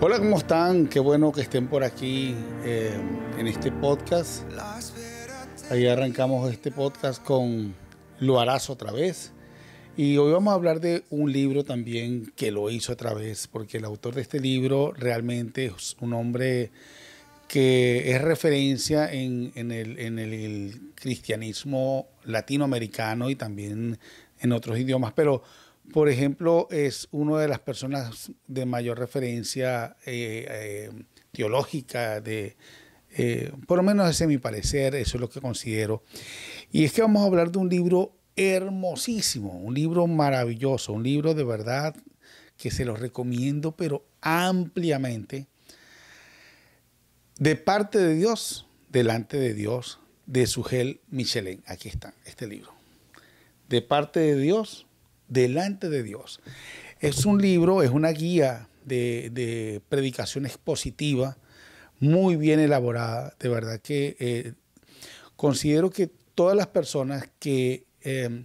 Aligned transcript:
Hola, 0.00 0.18
¿cómo 0.18 0.38
están? 0.38 0.86
Qué 0.86 0.98
bueno 0.98 1.30
que 1.30 1.42
estén 1.42 1.68
por 1.68 1.84
aquí 1.84 2.34
eh, 2.64 2.98
en 3.36 3.46
este 3.46 3.70
podcast. 3.70 4.44
Ahí 5.70 5.86
arrancamos 5.86 6.50
este 6.50 6.70
podcast 6.70 7.22
con 7.22 7.74
Lo 8.18 8.40
harás 8.40 8.70
otra 8.70 8.92
vez. 8.92 9.32
Y 9.98 10.16
hoy 10.16 10.32
vamos 10.32 10.52
a 10.52 10.54
hablar 10.54 10.80
de 10.80 11.04
un 11.10 11.30
libro 11.32 11.64
también 11.64 12.32
que 12.34 12.50
lo 12.50 12.70
hizo 12.70 12.94
otra 12.94 13.12
vez, 13.12 13.46
porque 13.46 13.76
el 13.76 13.84
autor 13.84 14.14
de 14.14 14.22
este 14.22 14.40
libro 14.40 14.94
realmente 14.96 15.66
es 15.66 15.98
un 16.00 16.14
hombre 16.14 16.70
que 17.46 18.10
es 18.10 18.22
referencia 18.22 19.12
en, 19.12 19.52
en 19.54 19.70
el, 19.70 19.98
en 19.98 20.18
el 20.18 20.92
cristianismo 20.94 22.08
latinoamericano 22.24 23.28
y 23.28 23.36
también 23.36 23.98
en 24.40 24.52
otros 24.52 24.78
idiomas, 24.78 25.12
pero 25.14 25.42
por 25.92 26.08
ejemplo 26.08 26.68
es 26.70 27.08
una 27.10 27.38
de 27.38 27.48
las 27.48 27.60
personas 27.60 28.32
de 28.46 28.66
mayor 28.66 28.98
referencia 28.98 29.96
eh, 30.04 30.46
eh, 30.48 30.90
teológica, 31.32 32.20
de, 32.20 32.56
eh, 33.16 33.52
por 33.66 33.78
lo 33.78 33.82
menos 33.82 34.10
ese 34.10 34.24
es 34.24 34.28
mi 34.28 34.38
parecer, 34.38 34.94
eso 34.94 35.16
es 35.16 35.20
lo 35.20 35.28
que 35.28 35.40
considero. 35.40 36.02
Y 36.70 36.84
es 36.84 36.92
que 36.92 37.02
vamos 37.02 37.22
a 37.22 37.26
hablar 37.26 37.50
de 37.50 37.58
un 37.58 37.68
libro 37.68 38.16
hermosísimo, 38.36 39.58
un 39.58 39.74
libro 39.74 40.06
maravilloso, 40.06 40.92
un 40.92 41.02
libro 41.02 41.34
de 41.34 41.44
verdad 41.44 41.94
que 42.56 42.70
se 42.70 42.84
lo 42.84 42.96
recomiendo, 42.96 43.72
pero 43.72 44.06
ampliamente, 44.20 45.46
de 47.38 47.56
parte 47.56 47.98
de 47.98 48.14
Dios, 48.14 48.66
delante 48.90 49.38
de 49.38 49.54
Dios, 49.54 50.00
de 50.26 50.46
Sugel 50.46 51.00
Michelin. 51.08 51.62
Aquí 51.66 51.88
está 51.88 52.14
este 52.24 52.46
libro. 52.46 52.72
De 53.68 53.82
parte 53.82 54.20
de 54.20 54.36
Dios, 54.36 54.85
delante 55.28 55.88
de 55.88 56.02
Dios. 56.02 56.40
Es 57.00 57.26
un 57.26 57.40
libro, 57.42 57.82
es 57.82 57.90
una 57.90 58.10
guía 58.10 58.68
de, 58.84 59.30
de 59.32 59.80
predicación 59.88 60.46
expositiva, 60.46 61.36
muy 61.98 62.36
bien 62.36 62.60
elaborada, 62.60 63.34
de 63.40 63.48
verdad 63.48 63.80
que 63.80 64.16
eh, 64.20 64.52
considero 65.36 65.90
que 65.90 66.10
todas 66.34 66.56
las 66.56 66.66
personas 66.68 67.28
que, 67.38 67.86
eh, 68.02 68.44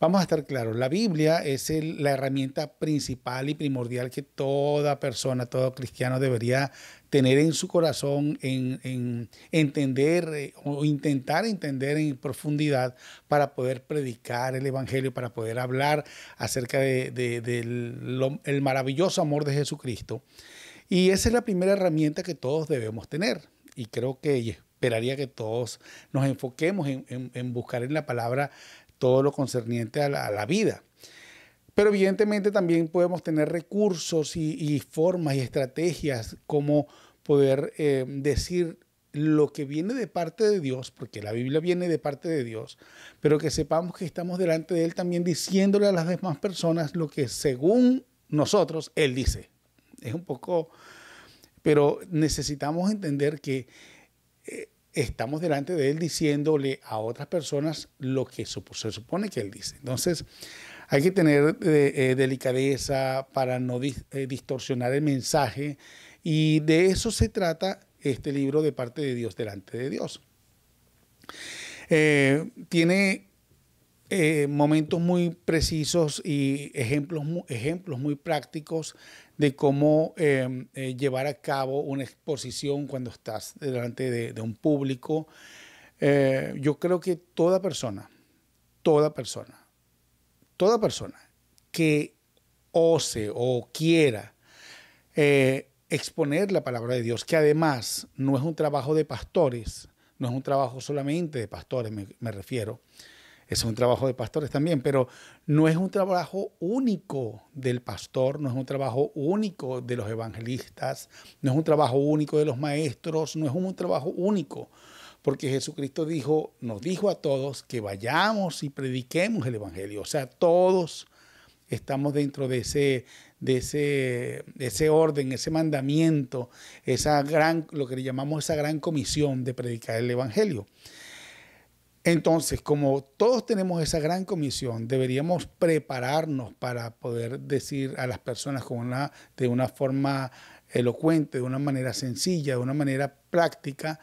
vamos 0.00 0.18
a 0.20 0.22
estar 0.22 0.44
claros, 0.46 0.76
la 0.76 0.88
Biblia 0.88 1.38
es 1.44 1.70
el- 1.70 2.02
la 2.02 2.12
herramienta 2.12 2.72
principal 2.72 3.48
y 3.48 3.54
primordial 3.54 4.10
que 4.10 4.22
toda 4.22 4.98
persona, 4.98 5.46
todo 5.46 5.74
cristiano 5.74 6.18
debería 6.18 6.72
tener 7.16 7.38
en 7.38 7.52
su 7.54 7.66
corazón, 7.66 8.38
en, 8.42 8.78
en 8.82 9.28
entender 9.52 10.28
eh, 10.34 10.52
o 10.64 10.84
intentar 10.84 11.46
entender 11.46 11.96
en 11.96 12.16
profundidad 12.18 12.94
para 13.26 13.54
poder 13.54 13.82
predicar 13.84 14.54
el 14.54 14.66
Evangelio, 14.66 15.14
para 15.14 15.32
poder 15.32 15.58
hablar 15.58 16.04
acerca 16.36 16.78
de, 16.78 17.10
de- 17.10 17.40
del 17.40 18.18
lo- 18.18 18.38
el 18.44 18.60
maravilloso 18.60 19.22
amor 19.22 19.44
de 19.46 19.54
Jesucristo. 19.54 20.22
Y 20.90 21.08
esa 21.08 21.30
es 21.30 21.32
la 21.32 21.40
primera 21.44 21.72
herramienta 21.72 22.22
que 22.22 22.34
todos 22.34 22.68
debemos 22.68 23.08
tener. 23.08 23.40
Y 23.74 23.86
creo 23.86 24.20
que 24.20 24.38
y 24.38 24.50
esperaría 24.50 25.16
que 25.16 25.26
todos 25.26 25.80
nos 26.12 26.26
enfoquemos 26.26 26.86
en, 26.86 27.52
buscar 27.54 27.82
en 27.82 27.94
la 27.94 28.04
palabra 28.04 28.50
todo 28.98 29.22
lo 29.22 29.32
concerniente 29.32 30.02
a 30.02 30.08
la, 30.10 30.44
vida. 30.46 30.82
Pero 31.74 31.88
evidentemente 31.88 32.50
también 32.50 32.88
podemos 32.88 33.22
tener 33.22 33.48
recursos 33.50 34.36
y 34.36 34.80
formas 34.80 35.34
y 35.34 35.40
estrategias 35.40 36.36
como 36.46 36.86
poder 37.26 37.72
eh, 37.76 38.04
decir 38.06 38.78
lo 39.12 39.52
que 39.52 39.64
viene 39.64 39.94
de 39.94 40.06
parte 40.06 40.44
de 40.44 40.60
Dios, 40.60 40.90
porque 40.90 41.22
la 41.22 41.32
Biblia 41.32 41.58
viene 41.60 41.88
de 41.88 41.98
parte 41.98 42.28
de 42.28 42.44
Dios, 42.44 42.78
pero 43.20 43.38
que 43.38 43.50
sepamos 43.50 43.96
que 43.96 44.04
estamos 44.04 44.38
delante 44.38 44.74
de 44.74 44.84
Él 44.84 44.94
también 44.94 45.24
diciéndole 45.24 45.86
a 45.86 45.92
las 45.92 46.06
demás 46.06 46.38
personas 46.38 46.94
lo 46.94 47.08
que 47.08 47.28
según 47.28 48.04
nosotros 48.28 48.92
Él 48.94 49.14
dice. 49.14 49.50
Es 50.02 50.14
un 50.14 50.24
poco, 50.24 50.70
pero 51.62 52.00
necesitamos 52.10 52.90
entender 52.90 53.40
que 53.40 53.66
eh, 54.44 54.68
estamos 54.92 55.40
delante 55.40 55.74
de 55.74 55.90
Él 55.90 55.98
diciéndole 55.98 56.80
a 56.84 56.98
otras 56.98 57.28
personas 57.28 57.88
lo 57.98 58.26
que 58.26 58.44
se 58.44 58.92
supone 58.92 59.30
que 59.30 59.40
Él 59.40 59.50
dice. 59.50 59.76
Entonces, 59.76 60.24
hay 60.88 61.02
que 61.02 61.10
tener 61.10 61.56
eh, 61.62 61.92
eh, 61.94 62.14
delicadeza 62.14 63.26
para 63.32 63.58
no 63.58 63.80
eh, 63.82 64.26
distorsionar 64.26 64.92
el 64.92 65.02
mensaje 65.02 65.78
y 66.28 66.58
de 66.58 66.86
eso 66.86 67.12
se 67.12 67.28
trata 67.28 67.86
este 68.00 68.32
libro 68.32 68.60
de 68.60 68.72
parte 68.72 69.00
de 69.00 69.14
Dios 69.14 69.36
delante 69.36 69.78
de 69.78 69.90
Dios. 69.90 70.20
Eh, 71.88 72.50
tiene 72.68 73.28
eh, 74.10 74.48
momentos 74.48 74.98
muy 74.98 75.30
precisos 75.30 76.20
y 76.24 76.72
ejemplos, 76.74 77.22
ejemplos 77.46 78.00
muy 78.00 78.16
prácticos 78.16 78.96
de 79.36 79.54
cómo 79.54 80.14
eh, 80.16 80.66
eh, 80.74 80.96
llevar 80.96 81.28
a 81.28 81.34
cabo 81.34 81.82
una 81.82 82.02
exposición 82.02 82.88
cuando 82.88 83.10
estás 83.10 83.54
delante 83.60 84.10
de, 84.10 84.40
un 84.40 84.56
público. 84.56 85.28
Yo 86.00 86.80
creo 86.80 86.98
que 86.98 87.14
toda 87.14 87.62
persona, 87.62 88.10
toda 88.82 89.14
persona, 89.14 89.64
toda 90.56 90.80
persona 90.80 91.30
que 91.70 92.16
ose 92.72 93.30
o 93.32 93.70
quiera 93.72 94.34
exponer 95.88 96.50
la 96.52 96.64
palabra 96.64 96.94
de 96.94 97.02
Dios, 97.02 97.24
que 97.24 97.36
además 97.36 98.08
no 98.16 98.36
es 98.36 98.42
un 98.42 98.54
trabajo 98.54 98.94
de 98.94 99.04
pastores, 99.04 99.88
no 100.18 100.28
es 100.28 100.34
un 100.34 100.42
trabajo 100.42 100.80
solamente 100.80 101.38
de 101.38 101.48
pastores, 101.48 101.92
me, 101.92 102.32
refiero, 102.32 102.80
es 103.46 103.62
un 103.62 103.74
trabajo 103.74 104.08
de 104.08 104.14
pastores 104.14 104.50
también, 104.50 104.82
pero 104.82 105.06
no 105.46 105.68
es 105.68 105.76
un 105.76 105.90
trabajo 105.90 106.52
único 106.58 107.44
del 107.52 107.80
pastor, 107.80 108.40
no 108.40 108.48
es 108.48 108.54
un 108.56 108.66
trabajo 108.66 109.12
único 109.14 109.80
de 109.80 109.96
los 109.96 110.08
evangelistas, 110.10 111.08
no 111.40 111.52
es 111.52 111.56
un 111.56 111.64
trabajo 111.64 111.98
único 111.98 112.38
de 112.38 112.44
los 112.44 112.58
maestros, 112.58 113.36
no 113.36 113.46
es 113.46 113.52
un 113.52 113.74
trabajo 113.76 114.08
único, 114.08 114.68
porque 115.22 115.48
Jesucristo 115.48 116.04
dijo, 116.04 116.54
nos 116.60 116.80
dijo 116.80 117.08
a 117.08 117.16
todos 117.16 117.62
que 117.62 117.80
vayamos 117.80 118.64
y 118.64 118.70
prediquemos 118.70 119.46
el 119.46 119.54
evangelio, 119.54 120.00
o 120.00 120.06
sea, 120.06 120.26
todos 120.26 121.06
estamos 121.68 122.14
dentro 122.14 122.48
de 122.48 122.58
ese, 122.58 123.06
de 123.40 123.58
ese, 123.58 124.44
ese 124.58 124.88
orden, 124.88 125.32
ese 125.32 125.50
mandamiento, 125.50 126.50
esa 126.84 127.22
gran, 127.22 127.66
lo 127.70 127.86
que 127.86 127.96
le 127.96 128.02
llamamos 128.02 128.44
esa 128.44 128.56
gran 128.56 128.80
comisión 128.80 129.44
de 129.44 129.54
predicar 129.54 129.96
el 129.96 130.10
evangelio. 130.10 130.66
Entonces, 132.04 132.60
como 132.60 133.02
todos 133.02 133.46
tenemos 133.46 133.82
esa 133.82 133.98
gran 133.98 134.24
comisión, 134.24 134.86
deberíamos 134.86 135.46
prepararnos 135.46 136.54
para 136.54 136.92
poder 136.94 137.40
decir 137.40 137.94
a 137.98 138.06
las 138.06 138.20
personas 138.20 138.62
con 138.62 138.78
una, 138.78 139.10
de 139.36 139.48
una 139.48 139.68
forma 139.68 140.30
elocuente, 140.70 141.38
de 141.38 141.42
una 141.42 141.58
manera 141.58 141.92
sencilla, 141.92 142.54
de 142.54 142.60
una 142.60 142.74
manera 142.74 143.16
práctica, 143.30 143.98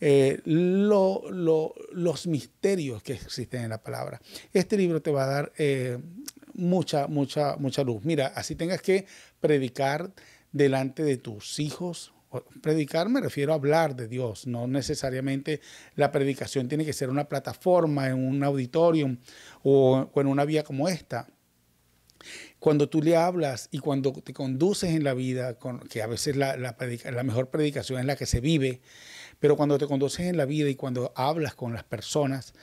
eh, 0.00 0.40
lo- 0.46 1.30
lo- 1.30 1.74
los 1.92 2.26
misterios 2.26 3.02
que 3.02 3.12
existen 3.12 3.64
en 3.64 3.70
la 3.70 3.82
palabra. 3.82 4.20
Este 4.52 4.76
libro 4.78 5.02
te 5.02 5.10
va 5.10 5.24
a 5.24 5.26
dar 5.26 5.52
eh, 5.58 5.98
mucha, 6.54 7.06
mucha, 7.06 7.56
mucha 7.56 7.84
luz. 7.84 8.04
Mira, 8.04 8.32
así 8.34 8.54
tengas 8.54 8.82
que 8.82 9.06
predicar 9.40 10.12
delante 10.52 11.02
de 11.02 11.16
tus 11.16 11.58
hijos. 11.58 12.12
Predicar 12.62 13.08
me 13.08 13.20
refiero 13.20 13.52
a 13.52 13.56
hablar 13.56 13.94
de 13.94 14.08
Dios, 14.08 14.46
no 14.46 14.66
necesariamente 14.66 15.60
la 15.96 16.10
predicación 16.10 16.66
tiene 16.66 16.86
que 16.86 16.94
ser 16.94 17.10
una 17.10 17.28
plataforma 17.28 18.08
en 18.08 18.14
un 18.14 18.42
auditorium 18.42 19.18
o, 19.62 20.10
en 20.14 20.26
una 20.26 20.46
vía 20.46 20.64
como 20.64 20.88
esta 20.88 21.28
cuando 22.58 22.88
tú 22.88 23.02
le 23.02 23.16
hablas 23.16 23.68
y 23.72 23.80
cuando 23.80 24.12
te 24.12 24.32
conduces 24.32 24.90
en 24.90 25.02
la 25.02 25.12
vida, 25.12 25.58
que 25.90 26.02
a 26.02 26.06
veces 26.06 26.36
la, 26.36 26.56
la, 26.56 26.76
la 27.10 27.22
mejor 27.24 27.50
predicación 27.50 27.98
es 27.98 28.06
la 28.06 28.14
que 28.14 28.26
se 28.26 28.40
vive, 28.40 28.80
pero 29.40 29.56
cuando 29.56 29.76
te 29.76 29.88
conduces 29.88 30.26
en 30.26 30.36
la 30.36 30.44
vida 30.44 30.70
y 30.70 30.76
cuando 30.76 31.12
hablas 31.16 31.56
con 31.56 31.72
las 31.72 31.82
personas, 31.82 32.54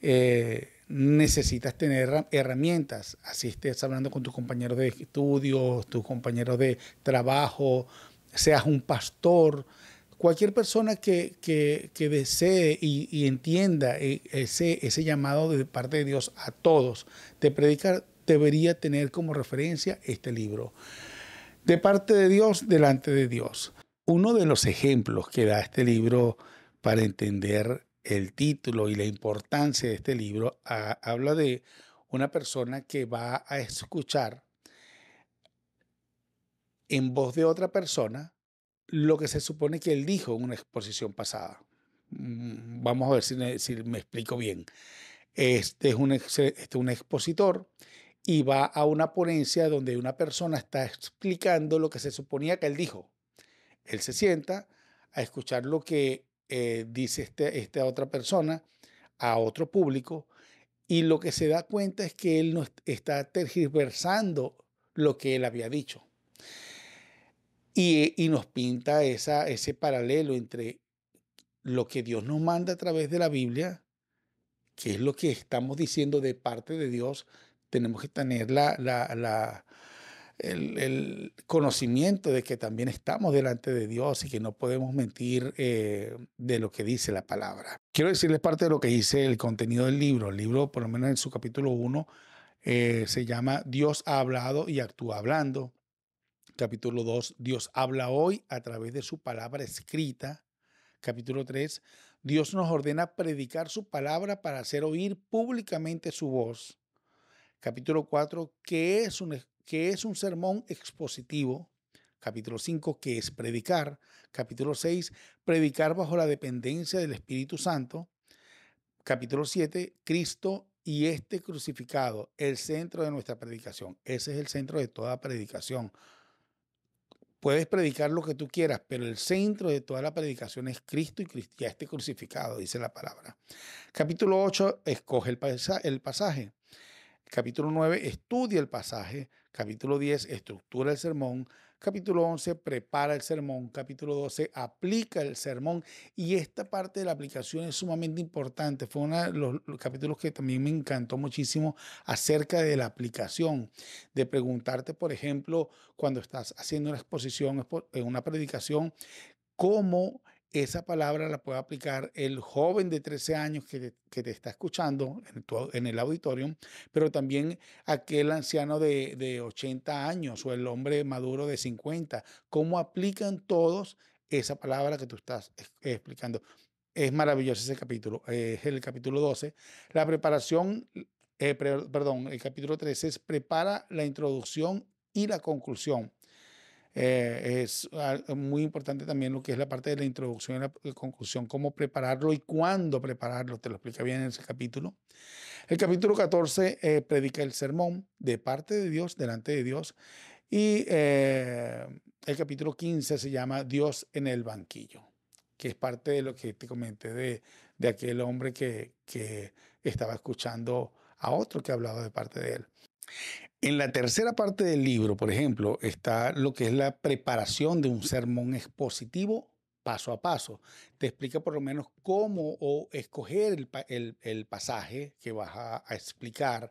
eh, 0.00 0.73
necesitas 0.88 1.74
tener 1.74 2.08
herra- 2.08 2.28
herramientas. 2.30 3.16
Así 3.22 3.48
estés 3.48 3.82
hablando 3.84 4.10
con 4.10 4.22
tus 4.22 4.34
compañeros 4.34 4.78
de 4.78 4.88
estudios, 4.88 5.86
tus 5.86 6.04
compañeros 6.04 6.58
de 6.58 6.78
trabajo, 7.02 7.86
seas 8.34 8.66
un 8.66 8.80
pastor, 8.80 9.64
cualquier 10.18 10.52
persona 10.54 10.96
que, 10.96 11.34
que, 11.40 11.90
que 11.94 12.08
desee 12.08 12.78
y, 12.80 13.08
y 13.10 13.26
entienda 13.26 13.98
eh, 13.98 14.22
ese, 14.32 14.84
ese 14.86 15.04
llamado 15.04 15.50
de 15.50 15.64
parte 15.64 15.98
de 15.98 16.04
Dios 16.04 16.32
a 16.36 16.50
todos 16.50 17.06
de 17.40 17.50
predicar, 17.50 18.04
debería 18.26 18.78
tener 18.78 19.10
como 19.10 19.34
referencia 19.34 19.98
este 20.02 20.32
libro. 20.32 20.72
De 21.64 21.78
parte 21.78 22.14
de 22.14 22.28
Dios, 22.28 22.68
delante 22.68 23.10
de 23.10 23.28
Dios. 23.28 23.72
Uno 24.06 24.34
de 24.34 24.46
los 24.46 24.66
ejemplos 24.66 25.28
que 25.28 25.46
da 25.46 25.60
este 25.60 25.84
libro 25.84 26.36
para 26.80 27.02
entender 27.02 27.86
el 28.04 28.34
título 28.34 28.88
y 28.88 28.94
la 28.94 29.04
importancia 29.04 29.88
de 29.88 29.96
este 29.96 30.14
libro 30.14 30.60
habla 30.64 31.34
de 31.34 31.62
una 32.10 32.30
persona 32.30 32.82
que 32.82 33.06
va 33.06 33.44
a 33.48 33.58
escuchar 33.58 34.44
en 36.88 37.14
voz 37.14 37.34
de 37.34 37.44
otra 37.44 37.72
persona 37.72 38.34
lo 38.86 39.16
que 39.16 39.26
se 39.26 39.40
supone 39.40 39.80
que 39.80 39.92
él 39.92 40.04
dijo 40.04 40.36
en 40.36 40.44
una 40.44 40.54
exposición 40.54 41.14
pasada. 41.14 41.64
Mm, 42.10 42.82
Vamos 42.82 43.10
a 43.10 43.14
ver 43.14 43.22
si 43.22 43.34
me, 43.34 43.98
explico 43.98 44.36
bien. 44.36 44.66
Este 45.34 45.88
es 45.88 45.94
un, 45.94 46.12
este 46.12 46.54
es 46.56 46.74
un 46.74 46.90
expositor 46.90 47.68
y 48.24 48.42
va 48.42 48.66
a 48.66 48.84
una 48.84 49.12
ponencia 49.12 49.68
donde 49.68 49.96
una 49.96 50.16
persona 50.16 50.58
está 50.58 50.84
explicando 50.84 51.78
lo 51.78 51.90
que 51.90 51.98
se 51.98 52.10
suponía 52.10 52.58
que 52.58 52.66
él 52.66 52.76
dijo. 52.76 53.10
Él 53.84 54.00
se 54.00 54.12
sienta 54.12 54.68
a 55.12 55.22
escuchar 55.22 55.64
lo 55.64 55.80
que 55.80 56.26
eh, 56.48 56.86
dice 56.88 57.22
este, 57.22 57.58
esta 57.58 57.84
otra 57.84 58.10
persona 58.10 58.62
a 59.18 59.38
otro 59.38 59.70
público 59.70 60.26
y 60.86 61.02
lo 61.02 61.18
que 61.18 61.32
se 61.32 61.48
da 61.48 61.62
cuenta 61.62 62.04
es 62.04 62.14
que 62.14 62.40
él 62.40 62.54
no 62.54 62.66
está 62.84 63.24
tergiversando 63.24 64.56
lo 64.94 65.16
que 65.16 65.36
él 65.36 65.44
había 65.44 65.68
dicho. 65.68 66.04
Y, 67.74 68.14
y 68.22 68.28
nos 68.28 68.46
pinta 68.46 69.02
esa, 69.02 69.48
ese 69.48 69.74
paralelo 69.74 70.34
entre 70.34 70.80
lo 71.62 71.88
que 71.88 72.02
Dios 72.02 72.22
nos 72.22 72.40
manda 72.40 72.74
a 72.74 72.76
través 72.76 73.10
de 73.10 73.18
la 73.18 73.28
Biblia, 73.28 73.82
que 74.76 74.92
es 74.92 75.00
lo 75.00 75.14
que 75.14 75.30
estamos 75.30 75.76
diciendo 75.76 76.20
de 76.20 76.34
parte 76.34 76.74
de 76.74 76.88
Dios, 76.88 77.26
tenemos 77.70 78.02
que 78.02 78.08
tener 78.08 78.50
la, 78.50 78.76
la, 78.78 79.64
el, 80.38 81.32
conocimiento 81.46 82.30
de 82.30 82.42
que 82.42 82.56
también 82.56 82.88
estamos 82.88 83.32
delante 83.32 83.72
de 83.72 83.86
Dios 83.86 84.24
y 84.24 84.30
que 84.30 84.40
no 84.40 84.52
podemos 84.52 84.94
mentir 84.94 85.54
eh, 85.56 86.16
de 86.36 86.58
lo 86.58 86.72
que 86.72 86.84
dice 86.84 87.12
la 87.12 87.26
palabra. 87.26 87.80
Quiero 87.92 88.08
decirles 88.08 88.40
parte 88.40 88.64
de 88.64 88.70
lo 88.70 88.80
que 88.80 88.88
dice 88.88 89.24
el 89.24 89.36
contenido 89.36 89.86
del 89.86 89.98
libro. 89.98 90.30
El 90.30 90.36
libro, 90.36 90.72
por 90.72 90.82
lo 90.82 90.88
menos 90.88 91.10
en 91.10 91.16
su 91.16 91.30
capítulo 91.30 91.70
1, 91.70 92.06
eh, 92.62 93.04
se 93.06 93.26
llama 93.26 93.62
Dios 93.66 94.02
ha 94.06 94.20
hablado 94.20 94.68
y 94.68 94.80
actúa 94.80 95.18
hablando. 95.18 95.72
Capítulo 96.56 97.02
2, 97.02 97.34
Dios 97.38 97.70
habla 97.74 98.10
hoy 98.10 98.44
a 98.48 98.60
través 98.60 98.92
de 98.92 99.02
su 99.02 99.18
palabra 99.18 99.64
escrita. 99.64 100.44
Capítulo 101.00 101.44
3, 101.44 101.82
Dios 102.22 102.54
nos 102.54 102.70
ordena 102.70 103.14
predicar 103.14 103.68
su 103.68 103.88
palabra 103.88 104.40
para 104.40 104.60
hacer 104.60 104.84
oír 104.84 105.18
públicamente 105.28 106.10
su 106.10 106.28
voz. 106.28 106.78
Capítulo 107.60 108.06
4, 108.06 108.52
¿qué 108.62 109.04
es 109.04 109.20
un, 109.20 109.34
qué 109.64 109.90
es 109.90 110.04
un 110.04 110.16
sermón 110.16 110.64
expositivo? 110.68 111.70
Capítulo 112.18 112.58
5, 112.58 112.98
¿qué 113.00 113.18
es 113.18 113.30
predicar? 113.30 113.98
Capítulo 114.30 114.74
6, 114.74 115.12
predicar 115.44 115.94
bajo 115.94 116.16
la 116.16 116.26
dependencia 116.26 116.98
del 116.98 117.12
Espíritu 117.12 117.58
Santo. 117.58 118.08
Capítulo 119.02 119.44
7, 119.44 119.96
Cristo 120.04 120.66
y 120.82 121.06
este 121.06 121.40
crucificado, 121.40 122.30
el 122.36 122.56
centro 122.56 123.02
de 123.02 123.10
nuestra 123.10 123.38
predicación. 123.38 123.98
Ese 124.04 124.32
es 124.32 124.38
el 124.38 124.46
centro 124.48 124.78
de 124.78 124.88
toda 124.88 125.20
predicación. 125.20 125.92
Puedes 127.40 127.66
predicar 127.66 128.10
lo 128.10 128.22
que 128.22 128.34
tú 128.34 128.48
quieras, 128.48 128.80
pero 128.88 129.04
el 129.04 129.18
centro 129.18 129.68
de 129.68 129.82
toda 129.82 130.00
la 130.00 130.14
predicación 130.14 130.68
es 130.68 130.80
Cristo 130.80 131.22
y 131.22 131.26
ya 131.58 131.68
este 131.68 131.86
crucificado, 131.86 132.56
dice 132.56 132.78
la 132.78 132.92
palabra. 132.92 133.36
Capítulo 133.92 134.42
8, 134.42 134.80
escoge 134.86 135.30
el 135.30 136.00
pasaje. 136.00 136.52
Capítulo 137.26 137.70
9, 137.70 138.06
estudia 138.06 138.60
el 138.60 138.68
pasaje. 138.68 139.28
Capítulo 139.56 140.00
10, 140.00 140.30
estructura 140.30 140.90
el 140.90 140.98
sermón. 140.98 141.48
Capítulo 141.78 142.24
11, 142.24 142.56
prepara 142.56 143.14
el 143.14 143.22
sermón. 143.22 143.68
Capítulo 143.68 144.12
12, 144.16 144.50
aplica 144.52 145.22
el 145.22 145.36
sermón. 145.36 145.84
Y 146.16 146.34
esta 146.34 146.68
parte 146.68 146.98
de 146.98 147.06
la 147.06 147.12
aplicación 147.12 147.62
es 147.62 147.76
sumamente 147.76 148.20
importante. 148.20 148.88
Fue 148.88 149.02
uno 149.02 149.22
de 149.22 149.32
los, 149.32 149.60
capítulos 149.78 150.18
que 150.18 150.32
también 150.32 150.60
me 150.60 150.70
encantó 150.70 151.16
muchísimo 151.16 151.76
acerca 152.04 152.62
de 152.62 152.76
la 152.76 152.86
aplicación. 152.86 153.70
De 154.12 154.26
preguntarte, 154.26 154.92
por 154.92 155.12
ejemplo, 155.12 155.68
cuando 155.94 156.18
estás 156.18 156.52
haciendo 156.58 156.90
una 156.90 156.98
exposición, 156.98 157.64
en 157.92 158.06
una 158.06 158.24
predicación, 158.24 158.92
cómo 159.54 160.20
esa 160.54 160.84
palabra 160.84 161.28
la 161.28 161.38
puede 161.38 161.58
aplicar 161.58 162.12
el 162.14 162.38
joven 162.38 162.88
de 162.88 163.00
13 163.00 163.34
años 163.34 163.64
que 163.64 163.92
te, 164.22 164.30
está 164.30 164.50
escuchando 164.50 165.20
en, 165.72 165.86
el 165.88 165.98
auditorio, 165.98 166.54
pero 166.92 167.10
también 167.10 167.58
aquel 167.86 168.30
anciano 168.30 168.78
de, 168.78 169.16
de 169.16 169.40
80 169.40 170.08
años 170.08 170.46
o 170.46 170.52
el 170.52 170.68
hombre 170.68 171.02
maduro 171.02 171.48
de 171.48 171.56
50. 171.56 172.24
¿Cómo 172.48 172.78
aplican 172.78 173.40
todos 173.40 173.98
esa 174.30 174.54
palabra 174.54 174.96
que 174.96 175.08
tú 175.08 175.16
estás 175.16 175.50
explicando? 175.80 176.40
Es 176.94 177.12
maravilloso 177.12 177.60
ese 177.60 177.74
capítulo, 177.74 178.22
es 178.28 178.64
el 178.64 178.80
capítulo 178.80 179.20
12. 179.20 179.56
La 179.90 180.06
preparación, 180.06 180.88
eh, 181.40 181.56
perdón, 181.56 182.28
el 182.28 182.40
capítulo 182.40 182.78
13 182.78 183.08
es 183.08 183.18
prepara 183.18 183.86
la 183.90 184.04
introducción 184.04 184.86
y 185.12 185.26
la 185.26 185.40
conclusión. 185.40 186.12
Eh, 186.94 187.62
es 187.62 187.88
muy 188.28 188.62
importante 188.62 189.04
también 189.04 189.32
lo 189.32 189.42
que 189.42 189.52
es 189.52 189.58
la 189.58 189.68
parte 189.68 189.90
de 189.90 189.96
la 189.96 190.04
introducción 190.04 190.56
y 190.58 190.60
la 190.60 190.94
conclusión, 190.94 191.46
cómo 191.46 191.72
prepararlo 191.72 192.32
y 192.32 192.38
cuándo 192.38 193.00
prepararlo, 193.00 193.58
te 193.58 193.68
lo 193.68 193.76
explica 193.76 194.02
bien 194.04 194.20
en 194.20 194.28
ese 194.28 194.42
capítulo. 194.44 194.94
El 195.66 195.78
capítulo 195.78 196.14
14 196.14 196.78
eh, 196.82 197.02
predica 197.02 197.42
el 197.42 197.52
sermón 197.52 198.06
de 198.18 198.38
parte 198.38 198.74
de 198.74 198.90
Dios, 198.90 199.16
delante 199.16 199.52
de 199.52 199.64
Dios, 199.64 199.94
y 200.50 200.84
eh, 200.88 201.86
el 202.26 202.36
capítulo 202.36 202.74
15 202.74 203.18
se 203.18 203.30
llama 203.30 203.64
Dios 203.64 204.06
en 204.12 204.26
el 204.28 204.44
banquillo, 204.44 205.02
que 205.56 205.68
es 205.68 205.74
parte 205.74 206.12
de 206.12 206.22
lo 206.22 206.36
que 206.36 206.52
te 206.52 206.68
comenté 206.68 207.12
de, 207.12 207.42
de 207.76 207.88
aquel 207.88 208.20
hombre 208.20 208.52
que, 208.52 208.92
que 209.04 209.52
estaba 209.82 210.14
escuchando 210.14 210.92
a 211.18 211.30
otro 211.30 211.62
que 211.62 211.72
hablaba 211.72 212.02
de 212.02 212.10
parte 212.10 212.40
de 212.40 212.52
él. 212.54 212.66
En 213.64 213.78
la 213.78 213.90
tercera 213.90 214.34
parte 214.34 214.62
del 214.62 214.84
libro, 214.84 215.16
por 215.16 215.32
ejemplo, 215.32 215.78
está 215.80 216.32
lo 216.32 216.52
que 216.52 216.66
es 216.66 216.72
la 216.74 216.98
preparación 216.98 217.80
de 217.80 217.88
un 217.88 218.02
sermón 218.02 218.54
expositivo 218.54 219.50
paso 219.82 220.12
a 220.12 220.20
paso. 220.20 220.60
Te 220.98 221.06
explica 221.06 221.40
por 221.40 221.54
lo 221.54 221.62
menos 221.62 221.86
cómo 222.02 222.58
o 222.60 222.90
escoger 222.92 223.66
el, 223.88 224.46
pasaje 224.46 225.14
que 225.18 225.32
vas 225.32 225.52
a, 225.54 225.82
explicar. 225.94 226.70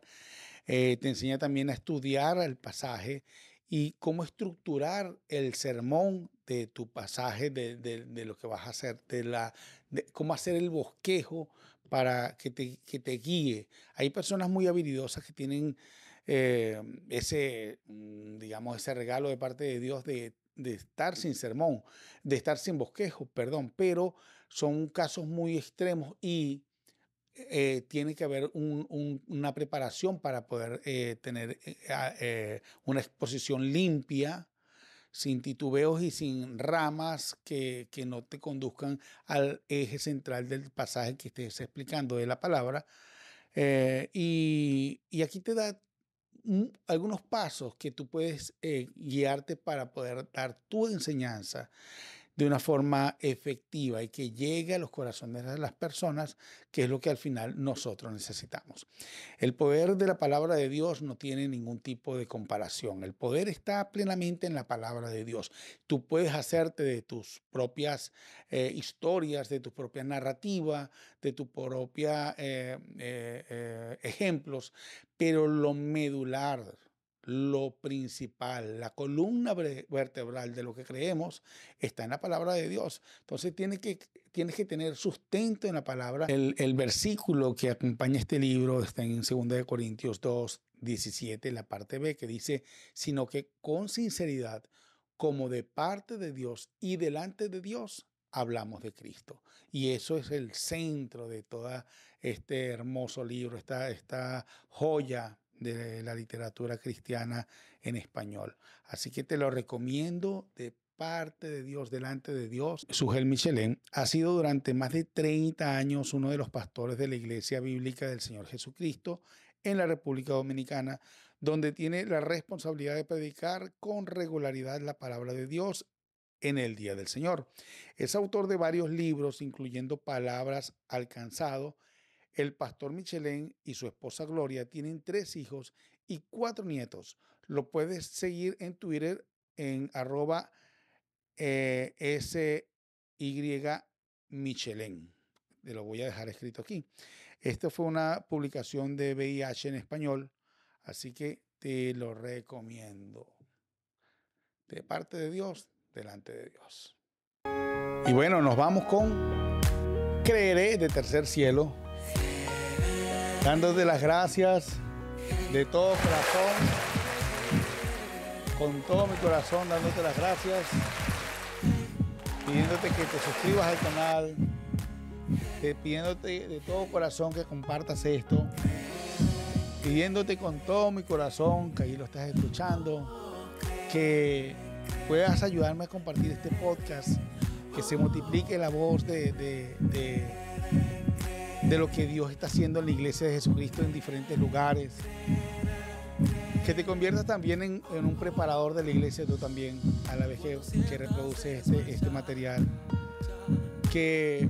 Eh, 0.68 0.96
te 1.00 1.08
enseña 1.08 1.36
también 1.36 1.68
a 1.68 1.72
estudiar 1.72 2.38
el 2.38 2.56
pasaje 2.56 3.24
y 3.68 3.96
cómo 3.98 4.22
estructurar 4.22 5.18
el 5.26 5.54
sermón 5.54 6.30
de 6.46 6.68
tu 6.68 6.88
pasaje, 6.88 7.50
de, 7.50 8.24
lo 8.24 8.38
que 8.38 8.46
vas 8.46 8.68
a 8.68 8.70
hacer, 8.70 9.02
de, 9.08 9.24
la, 9.24 9.52
de 9.90 10.04
cómo 10.12 10.32
hacer 10.32 10.54
el 10.54 10.70
bosquejo 10.70 11.48
para 11.88 12.36
que 12.36 12.50
te, 12.50 12.78
que 12.86 13.00
te 13.00 13.18
guíe. 13.18 13.66
Hay 13.96 14.10
personas 14.10 14.48
muy 14.48 14.68
habilidosas 14.68 15.24
que 15.24 15.32
tienen 15.32 15.76
eh, 16.26 16.80
ese, 17.10 17.80
mm, 17.86 18.38
digamos, 18.38 18.76
ese 18.76 18.94
regalo 18.94 19.28
de 19.28 19.36
parte 19.36 19.64
de 19.64 19.80
Dios 19.80 20.04
de, 20.04 20.34
estar 20.56 21.16
sin 21.16 21.34
sermón, 21.34 21.82
de 22.22 22.36
estar 22.36 22.58
sin 22.58 22.78
bosquejo, 22.78 23.26
perdón, 23.26 23.72
pero 23.74 24.14
son 24.48 24.88
casos 24.88 25.26
muy 25.26 25.58
extremos 25.58 26.16
y 26.20 26.62
eh, 27.34 27.84
tiene 27.88 28.14
que 28.14 28.22
haber 28.22 28.50
una 28.54 29.52
preparación 29.52 30.20
para 30.20 30.46
poder 30.46 30.80
eh, 30.84 31.16
tener 31.20 31.58
una 32.84 33.00
exposición 33.00 33.72
limpia, 33.72 34.48
sin 35.10 35.42
titubeos 35.42 36.02
y 36.02 36.10
sin 36.10 36.58
ramas 36.58 37.36
que, 37.44 37.88
que, 37.90 38.04
no 38.06 38.24
te 38.24 38.40
conduzcan 38.40 39.00
al 39.26 39.62
eje 39.68 39.98
central 39.98 40.48
del 40.48 40.70
pasaje 40.70 41.16
que 41.16 41.28
estés 41.28 41.60
explicando 41.60 42.16
de 42.16 42.26
la 42.26 42.40
palabra. 42.40 42.86
y, 43.54 45.00
y, 45.10 45.22
aquí 45.22 45.40
te 45.40 45.54
da 45.54 45.80
algunos 46.86 47.20
pasos 47.22 47.74
que 47.76 47.90
tú 47.90 48.06
puedes 48.06 48.54
eh, 48.60 48.88
guiarte 48.96 49.56
para 49.56 49.92
poder 49.92 50.28
dar 50.32 50.58
tu 50.68 50.86
enseñanza 50.86 51.70
de 52.36 52.46
una 52.46 52.58
forma 52.58 53.16
efectiva 53.20 54.02
y 54.02 54.08
que 54.08 54.30
llegue 54.30 54.74
a 54.74 54.78
los 54.78 54.90
corazones 54.90 55.44
de 55.44 55.58
las 55.58 55.72
personas, 55.72 56.36
que 56.70 56.84
es 56.84 56.90
lo 56.90 57.00
que 57.00 57.10
al 57.10 57.16
final 57.16 57.54
nosotros 57.62 58.12
necesitamos. 58.12 58.86
El 59.38 59.54
poder 59.54 59.96
de 59.96 60.06
la 60.06 60.18
palabra 60.18 60.56
de 60.56 60.68
Dios 60.68 61.02
no 61.02 61.16
tiene 61.16 61.46
ningún 61.46 61.78
tipo 61.78 62.16
de 62.16 62.26
comparación. 62.26 63.04
El 63.04 63.14
poder 63.14 63.48
está 63.48 63.92
plenamente 63.92 64.46
en 64.46 64.54
la 64.54 64.66
palabra 64.66 65.10
de 65.10 65.24
Dios. 65.24 65.52
Tú 65.86 66.04
puedes 66.04 66.34
hacerte 66.34 66.82
de 66.82 67.02
tus 67.02 67.42
propias 67.50 68.12
eh, 68.50 68.72
historias, 68.74 69.48
de 69.48 69.60
tu 69.60 69.72
propia 69.72 70.02
narrativa, 70.02 70.90
de 71.22 71.32
tu 71.32 71.50
propia 71.50 72.34
eh, 72.36 73.98
ejemplos, 74.02 74.72
pero 75.16 75.46
lo 75.46 75.74
medular 75.74 76.76
lo 77.26 77.72
principal, 77.72 78.80
la 78.80 78.90
columna 78.90 79.54
vertebral 79.54 80.54
de 80.54 80.62
lo 80.62 80.74
que 80.74 80.84
creemos 80.84 81.42
está 81.78 82.04
en 82.04 82.10
la 82.10 82.20
palabra 82.20 82.54
de 82.54 82.68
Dios. 82.68 83.02
Entonces 83.20 83.54
tienes 83.54 83.78
que, 83.78 83.98
tienes 84.32 84.54
que 84.54 84.64
tener 84.64 84.96
sustento 84.96 85.66
en 85.66 85.74
la 85.74 85.84
palabra. 85.84 86.26
El, 86.26 86.74
versículo 86.74 87.54
que 87.54 87.70
acompaña 87.70 88.18
este 88.18 88.38
libro 88.38 88.82
está 88.82 89.02
en 89.02 89.22
2 89.22 89.64
Corintios 89.66 90.20
2, 90.20 90.60
17, 90.80 91.52
la 91.52 91.66
parte 91.66 91.98
B, 91.98 92.16
que 92.16 92.26
dice, 92.26 92.64
sino 92.92 93.26
que 93.26 93.50
con 93.60 93.88
sinceridad, 93.88 94.64
como 95.16 95.48
de 95.48 95.62
parte 95.62 96.18
de 96.18 96.32
Dios 96.32 96.70
y 96.80 96.96
delante 96.96 97.48
de 97.48 97.60
Dios, 97.60 98.06
hablamos 98.30 98.82
de 98.82 98.92
Cristo. 98.92 99.42
Y 99.70 99.90
eso 99.90 100.18
es 100.18 100.30
el 100.30 100.52
centro 100.52 101.28
de 101.28 101.42
todo 101.42 101.84
este 102.20 102.66
hermoso 102.66 103.24
libro, 103.24 103.56
esta, 103.56 103.90
esta 103.90 104.46
joya 104.68 105.38
de 105.58 106.02
la 106.02 106.14
literatura 106.14 106.78
cristiana 106.78 107.46
en 107.82 107.96
español. 107.96 108.56
Así 108.86 109.10
que 109.10 109.24
te 109.24 109.36
lo 109.36 109.50
recomiendo 109.50 110.48
de 110.56 110.74
parte 110.96 111.50
de 111.50 111.62
Dios, 111.62 111.90
delante 111.90 112.32
de 112.32 112.48
Dios. 112.48 112.86
Sugel 112.90 113.26
Michelin 113.26 113.80
ha 113.92 114.06
sido 114.06 114.32
durante 114.32 114.74
más 114.74 114.92
de 114.92 115.04
30 115.04 115.76
años 115.76 116.14
uno 116.14 116.30
de 116.30 116.38
los 116.38 116.50
pastores 116.50 116.96
de 116.98 117.08
la 117.08 117.16
Iglesia 117.16 117.60
Bíblica 117.60 118.08
del 118.08 118.20
Señor 118.20 118.46
Jesucristo 118.46 119.22
en 119.62 119.78
la 119.78 119.86
República 119.86 120.34
Dominicana, 120.34 121.00
donde 121.40 121.72
tiene 121.72 122.04
la 122.06 122.20
responsabilidad 122.20 122.94
de 122.94 123.04
predicar 123.04 123.72
con 123.80 124.06
regularidad 124.06 124.80
la 124.80 124.98
palabra 124.98 125.32
de 125.32 125.46
Dios 125.46 125.86
en 126.40 126.58
el 126.58 126.76
día 126.76 126.94
del 126.94 127.08
Señor. 127.08 127.48
Es 127.96 128.14
autor 128.14 128.46
de 128.46 128.56
varios 128.56 128.90
libros, 128.90 129.40
incluyendo 129.40 129.96
Palabras 129.96 130.74
Alcanzado. 130.88 131.76
El 132.34 132.54
pastor 132.54 132.92
Michelén 132.92 133.54
y 133.64 133.74
su 133.74 133.86
esposa 133.86 134.24
Gloria 134.24 134.68
tienen 134.68 135.02
tres 135.02 135.36
hijos 135.36 135.72
y 136.06 136.20
cuatro 136.30 136.64
nietos. 136.64 137.16
Lo 137.46 137.70
puedes 137.70 138.06
seguir 138.06 138.56
en 138.60 138.74
Twitter 138.74 139.24
en 139.56 139.90
arroba 139.94 140.50
eh, 141.36 141.94
SY 142.20 142.64
Michelén. 144.28 145.12
Te 145.62 145.74
lo 145.74 145.84
voy 145.84 146.02
a 146.02 146.06
dejar 146.06 146.28
escrito 146.28 146.62
aquí. 146.62 146.84
Esto 147.40 147.70
fue 147.70 147.86
una 147.86 148.24
publicación 148.28 148.96
de 148.96 149.14
VIH 149.14 149.68
en 149.68 149.74
español, 149.76 150.30
así 150.84 151.12
que 151.12 151.42
te 151.58 151.94
lo 151.94 152.14
recomiendo. 152.14 153.36
De 154.66 154.82
parte 154.82 155.16
de 155.16 155.30
Dios, 155.30 155.68
delante 155.92 156.32
de 156.32 156.50
Dios. 156.50 156.96
Y 158.06 158.12
bueno, 158.12 158.42
nos 158.42 158.56
vamos 158.56 158.84
con 158.84 159.60
Creeré 160.24 160.78
de 160.78 160.88
Tercer 160.88 161.26
Cielo, 161.26 161.74
dándote 163.44 163.84
las 163.84 164.00
gracias 164.00 164.68
de 165.52 165.66
todo 165.66 165.90
corazón, 165.90 166.54
con 168.58 168.80
todo 168.82 169.06
mi 169.06 169.16
corazón, 169.16 169.68
dándote 169.68 170.02
las 170.02 170.16
gracias, 170.16 170.66
pidiéndote 172.46 172.88
que 172.88 173.04
te 173.04 173.18
suscribas 173.18 173.66
al 173.66 173.78
canal, 173.78 174.34
pidiéndote 175.82 176.48
de 176.48 176.60
todo 176.60 176.86
corazón 176.86 177.34
que 177.34 177.44
compartas 177.44 178.06
esto, 178.06 178.46
pidiéndote 179.82 180.38
con 180.38 180.60
todo 180.60 180.90
mi 180.90 181.02
corazón 181.02 181.72
que 181.72 181.82
ahí 181.82 181.96
lo 181.98 182.06
estás 182.06 182.34
escuchando, 182.34 183.06
que 183.92 184.56
puedas 185.06 185.42
ayudarme 185.42 185.84
a 185.84 185.88
compartir 185.88 186.32
este 186.32 186.48
podcast, 186.48 187.18
que 187.76 187.82
se 187.82 187.98
multiplique 187.98 188.56
la 188.56 188.70
voz 188.70 189.06
de, 189.06 189.76
lo 191.70 191.88
que 191.90 192.06
Dios 192.06 192.30
está 192.30 192.46
haciendo 192.46 192.80
en 192.80 192.86
la 192.86 192.92
iglesia 192.92 193.26
de 193.26 193.34
Jesucristo 193.34 193.82
en 193.82 193.92
diferentes 193.92 194.38
lugares. 194.38 194.94
Que 196.64 196.74
te 196.74 196.84
conviertas 196.84 197.26
también 197.26 197.62
en, 197.62 197.82
un 197.92 198.16
preparador 198.16 198.74
de 198.74 198.84
la 198.84 198.90
iglesia 198.90 199.26
tú 199.26 199.36
también, 199.36 199.80
a 200.10 200.16
la 200.16 200.26
vez 200.26 200.40
que, 200.40 200.58
reproduces 200.96 201.66
este, 201.66 201.90
este 201.90 202.10
material. 202.10 202.66
Que 203.92 204.48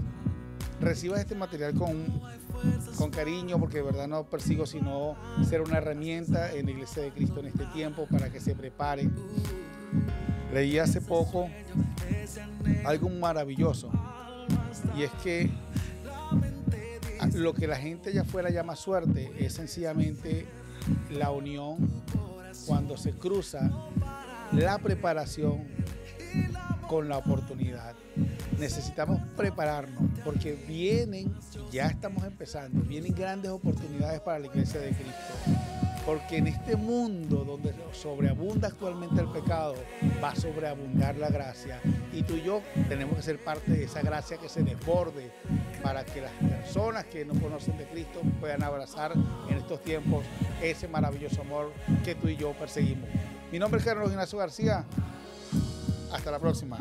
recibas 0.81 1.21
este 1.21 1.35
material 1.35 1.75
con, 1.75 3.11
cariño, 3.11 3.59
porque 3.59 3.79
de 3.79 3.83
verdad 3.83 4.09
no 4.09 4.25
persigo 4.25 4.67
sino 4.67 5.17
ser 5.49 5.61
una 5.61 5.79
herramienta 5.79 6.53
en 6.53 6.67
la 6.67 6.73
iglesia 6.73 7.03
de 7.03 7.11
Cristo 7.13 7.41
en 7.41 7.47
este 7.47 7.67
tiempo 7.67 8.07
para 8.11 8.31
que 8.31 8.41
se 8.41 8.55
prepare 8.55 9.09
Leí 10.53 10.79
hace 10.79 11.01
poco 11.01 11.49
algo 12.85 13.09
maravilloso 13.11 13.91
y 14.97 15.03
es 15.03 15.11
que 15.23 15.51
lo 17.35 17.53
que 17.53 17.67
la 17.67 17.77
gente 17.77 18.11
allá 18.11 18.23
afuera 18.23 18.51
llama 18.51 18.77
suerte 18.77 19.33
es 19.39 19.55
sencillamente 19.55 20.47
la 21.11 21.31
unión 21.31 22.03
cuando 22.67 22.97
se 22.97 23.13
cruza 23.13 23.71
la 24.53 24.79
preparación 24.79 25.67
con 26.89 27.09
la 27.09 27.19
oportunidad. 27.19 27.95
Necesitamos 28.59 29.21
prepararnos 29.37 30.03
porque 30.25 30.53
vienen, 30.53 31.35
ya 31.71 31.87
estamos 31.87 32.25
empezando, 32.25 32.81
vienen 32.83 33.15
grandes 33.15 33.51
oportunidades 33.51 34.21
para 34.21 34.39
la 34.39 34.47
iglesia 34.47 34.81
de 34.81 34.91
Cristo 34.91 35.34
porque 36.05 36.39
en 36.39 36.49
este 36.49 36.77
mundo 36.77 37.45
donde 37.45 37.75
sobreabunda 37.93 38.69
actualmente 38.69 39.21
el 39.21 39.29
pecado, 39.29 39.75
va 40.23 40.31
a 40.31 40.37
sobreabundar 40.37 41.17
la 41.17 41.31
gracia. 41.31 41.81
Y 42.13 42.23
tú 42.23 42.35
y 42.35 42.43
yo 42.43 42.63
tenemos 42.89 43.17
que 43.17 43.23
ser 43.23 43.43
parte 43.43 43.73
de 43.73 43.85
esa 43.85 44.03
gracia 44.03 44.37
que 44.37 44.49
se 44.49 44.63
desborde 44.63 45.33
para 45.83 46.05
que 46.05 46.21
las 46.21 46.33
personas 46.33 47.05
que 47.07 47.25
no 47.25 47.35
conocen 47.41 47.77
de 47.79 47.87
Cristo 47.87 48.21
puedan 48.41 48.63
abrazar 48.63 49.13
en 49.49 49.57
estos 49.57 49.83
tiempos 49.83 50.25
ese 50.63 50.89
maravilloso 50.89 51.41
amor 51.41 51.73
que 52.05 52.15
tú 52.15 52.29
y 52.29 52.37
yo 52.37 52.53
perseguimos. 52.53 53.09
Mi 53.51 53.59
nombre 53.59 53.79
es 53.79 53.85
Carlos 53.85 54.11
Ignacio 54.11 54.39
García. 54.39 54.85
Hasta 56.13 56.31
la 56.31 56.39
próxima. 56.39 56.79